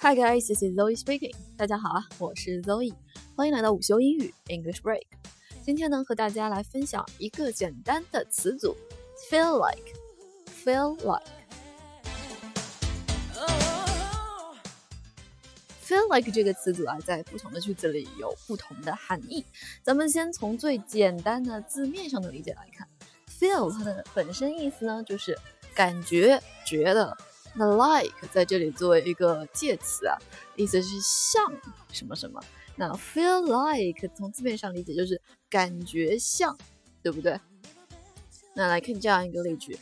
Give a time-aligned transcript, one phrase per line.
[0.00, 1.34] Hi guys, this is Zoe speaking.
[1.56, 2.94] 大家好啊，我是 Zoe，
[3.34, 5.02] 欢迎来到午休英语 English Break。
[5.64, 8.76] 今天呢，和大家来分享一个简单的词组
[9.28, 9.82] ，feel like。
[10.64, 11.26] feel like。
[15.84, 19.44] feel like 这个词组啊，在不同的句子里有不同的含义。
[19.82, 22.86] 咱们先从最简单的字面上的理解来看
[23.28, 25.36] ，feel 它的本身意思呢，就是
[25.74, 27.16] 感觉、觉得。
[27.54, 30.16] 那 like 在这里作为一个介词啊，
[30.56, 31.52] 意思是像
[31.90, 32.40] 什么什么。
[32.76, 36.56] 那 feel like 从字面上理解就是感觉像，
[37.02, 37.40] 对不对？
[38.54, 39.78] 那来看这样一个例句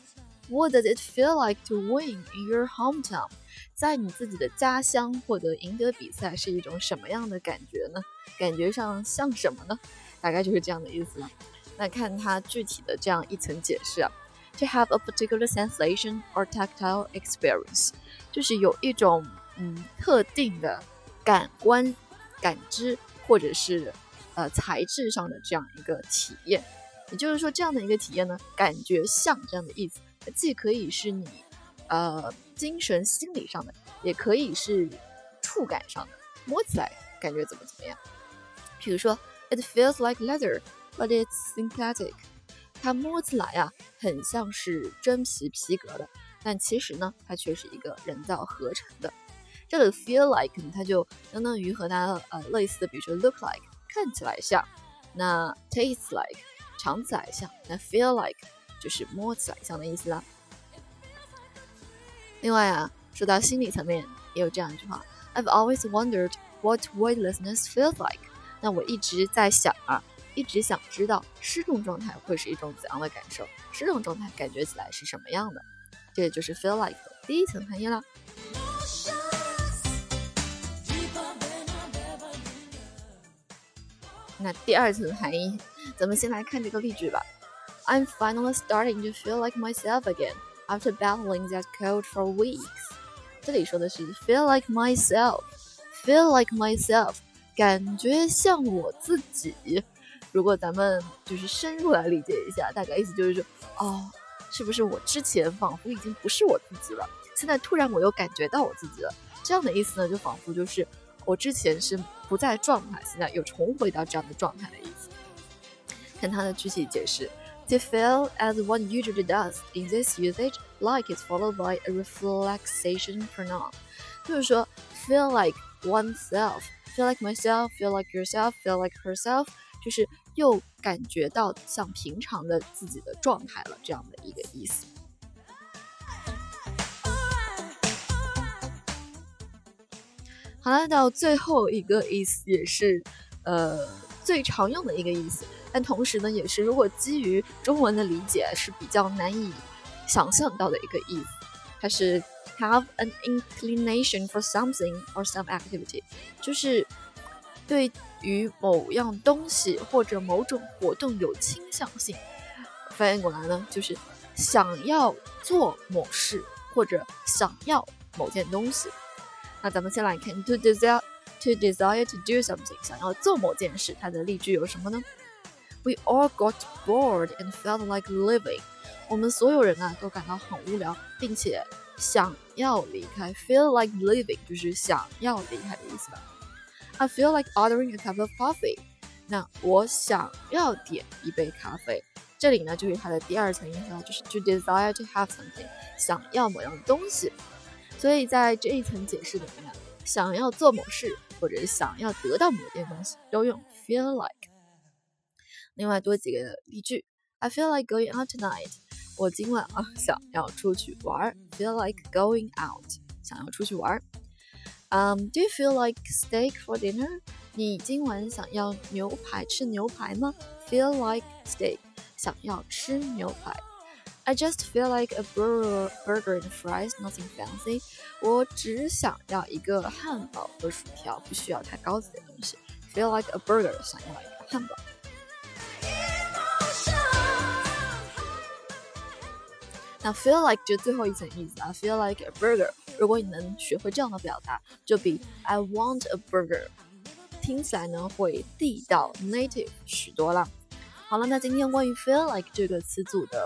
[0.48, 3.28] ：What does it feel like to win in your hometown？
[3.74, 8.00] 在你自己的家乡获得赢得比赛是一种什么样的感觉呢？
[8.38, 9.78] 感觉上像什么呢？
[10.22, 11.30] 大概就是这样的意思了。
[11.77, 14.10] 那看它具体的这样一层解释啊。
[14.59, 17.91] To have a particular sensation or tactile experience，
[18.33, 20.83] 就是有一种嗯特定的
[21.24, 21.95] 感官
[22.41, 23.92] 感知或者是
[24.34, 26.62] 呃材质上的这样一个体验。
[27.12, 30.00] 也就是说，这样的一个体验呢，感觉像这样的意思，
[30.34, 31.45] 既可以是你
[31.86, 34.89] 呃精神心理上的，也可以是
[35.41, 36.12] 触感上的，
[36.47, 37.97] 摸起来感觉怎么怎么样。
[38.80, 39.17] 比如说
[39.50, 40.61] ，It feels like leather,
[40.97, 42.12] but it's synthetic。
[42.87, 46.09] 它摸起来啊，很像是真皮皮革的，
[46.45, 49.12] 但其实呢，它却是一个人造合成的。
[49.69, 54.64] 这个 feel like 它就相当于和它呃类似的，比如说 look like 看起来像，
[55.14, 56.41] 那 taste like
[56.79, 58.39] 尝起来像，那 feel like
[58.81, 60.23] 就是摸起来像的意思啦。
[62.41, 68.20] 另外啊，说到心理层面，也有这样一句话：I've always wondered what weightlessness feels like。
[68.61, 70.01] 那我一直在想啊。
[70.36, 75.61] 一直想知道失重状态会是一种怎样的感受，失重状态感觉起来是什么样的，
[76.14, 78.02] 这也就是 feel like 的第一层含义了。
[84.38, 85.59] 那第二层含义，
[85.95, 87.21] 咱们先来看这个例句吧。
[87.86, 90.33] I'm finally starting to feel like myself again
[90.67, 92.65] after battling that cold for weeks。
[93.42, 97.15] 这里说的是 feel like myself，feel like myself，
[97.55, 99.83] 感觉像我自己。
[100.36, 103.42] 如果咱们就是深入来理解一下，大概意思就是说，
[103.79, 104.05] 哦，
[104.52, 109.14] 是不是我之前仿佛已经不是我自己了，现在突然我又感觉到我自己了？
[109.42, 110.86] 这样的意思呢，就仿佛就是
[111.25, 111.98] 我之前是
[112.29, 115.08] 不在状态，现在又重回到这样的状态的意思。
[116.20, 117.30] 看它的具体解释
[117.67, 123.70] ，to feel as one usually does in this usage, like is followed by a reflexation pronoun，
[124.27, 124.69] 就是说
[125.08, 126.61] feel like oneself,
[126.95, 129.46] feel like myself, feel like yourself, feel like herself，
[129.87, 130.06] 就是。
[130.37, 134.85] 又感觉到像平常的自己的状态了，这样的一个意思。
[140.61, 143.02] 好了，到最后一个意思也是
[143.44, 143.88] 呃
[144.23, 149.50] 最常用的一个意思，但同时呢，也是如果基于中文的理解是比较难以
[150.06, 151.26] 想象到的一个意思。
[151.81, 152.23] 它是
[152.58, 156.02] have an inclination for something or some activity，
[156.43, 156.87] 就是
[157.66, 157.90] 对。
[158.22, 162.16] 于某样东西或者某种活动有倾向性，
[162.90, 163.96] 翻译过来呢，就是
[164.34, 166.43] 想要做某事
[166.75, 168.88] 或者想要某件东西。
[169.62, 171.00] 那咱们先来看 to desire
[171.40, 175.00] to desire to do something，想要做某件事，它的例句有什么呢
[175.84, 176.54] ？We all got
[176.84, 178.62] bored and felt like living。
[179.08, 181.62] 我们所有人啊都感到很无聊，并且
[181.96, 183.32] 想要离开。
[183.34, 186.20] Feel like living 就是想要离开的意思吧。
[186.99, 188.79] I feel like ordering a cup of coffee。
[189.29, 192.02] 那我想要点一杯咖啡。
[192.38, 195.67] 这里呢，就是它的第二层意思，就是 to desire to have something，
[195.99, 197.32] 想要某样东西。
[197.99, 199.73] 所以在这一层解释里面，
[200.05, 204.50] 想要做某事或者想要得到某件东西，都用 feel like。
[205.75, 207.05] 另外多几个例句
[207.40, 208.70] ：I feel like going out tonight。
[209.19, 211.37] 我今晚啊想要出去玩。
[211.58, 212.87] Feel like going out，
[213.23, 214.02] 想要出去玩。
[214.89, 217.21] Um, do you feel like steak for dinner?
[217.56, 220.33] 你今晚想要牛排吃牛排吗？
[220.69, 221.79] Feel like steak，
[222.18, 223.53] 想要吃牛排。
[224.23, 227.81] I just feel like a burger, burger and fries, nothing fancy.
[228.21, 232.57] 我只想要一个汉堡和薯条，不需要太高级的东西。
[232.94, 234.75] Feel like a burger，想要一个汉堡。
[240.06, 242.70] 那 feel like 就最后一层意思啊，feel like a burger。
[242.97, 246.69] 如果你能学会这样的表达，就比 I want a burger
[247.43, 250.49] 听起来呢会地道 native 许多了。
[251.08, 253.44] 好了，那今天关于 feel like 这个词组的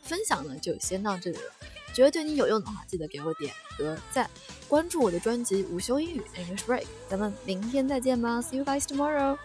[0.00, 1.52] 分享呢，就先到这里了。
[1.92, 4.30] 觉得对你有用的话，记得给我点个赞，
[4.68, 6.86] 关注我的专辑午休英语 English Break。
[7.10, 9.36] 咱们明天再见吧，See you guys tomorrow。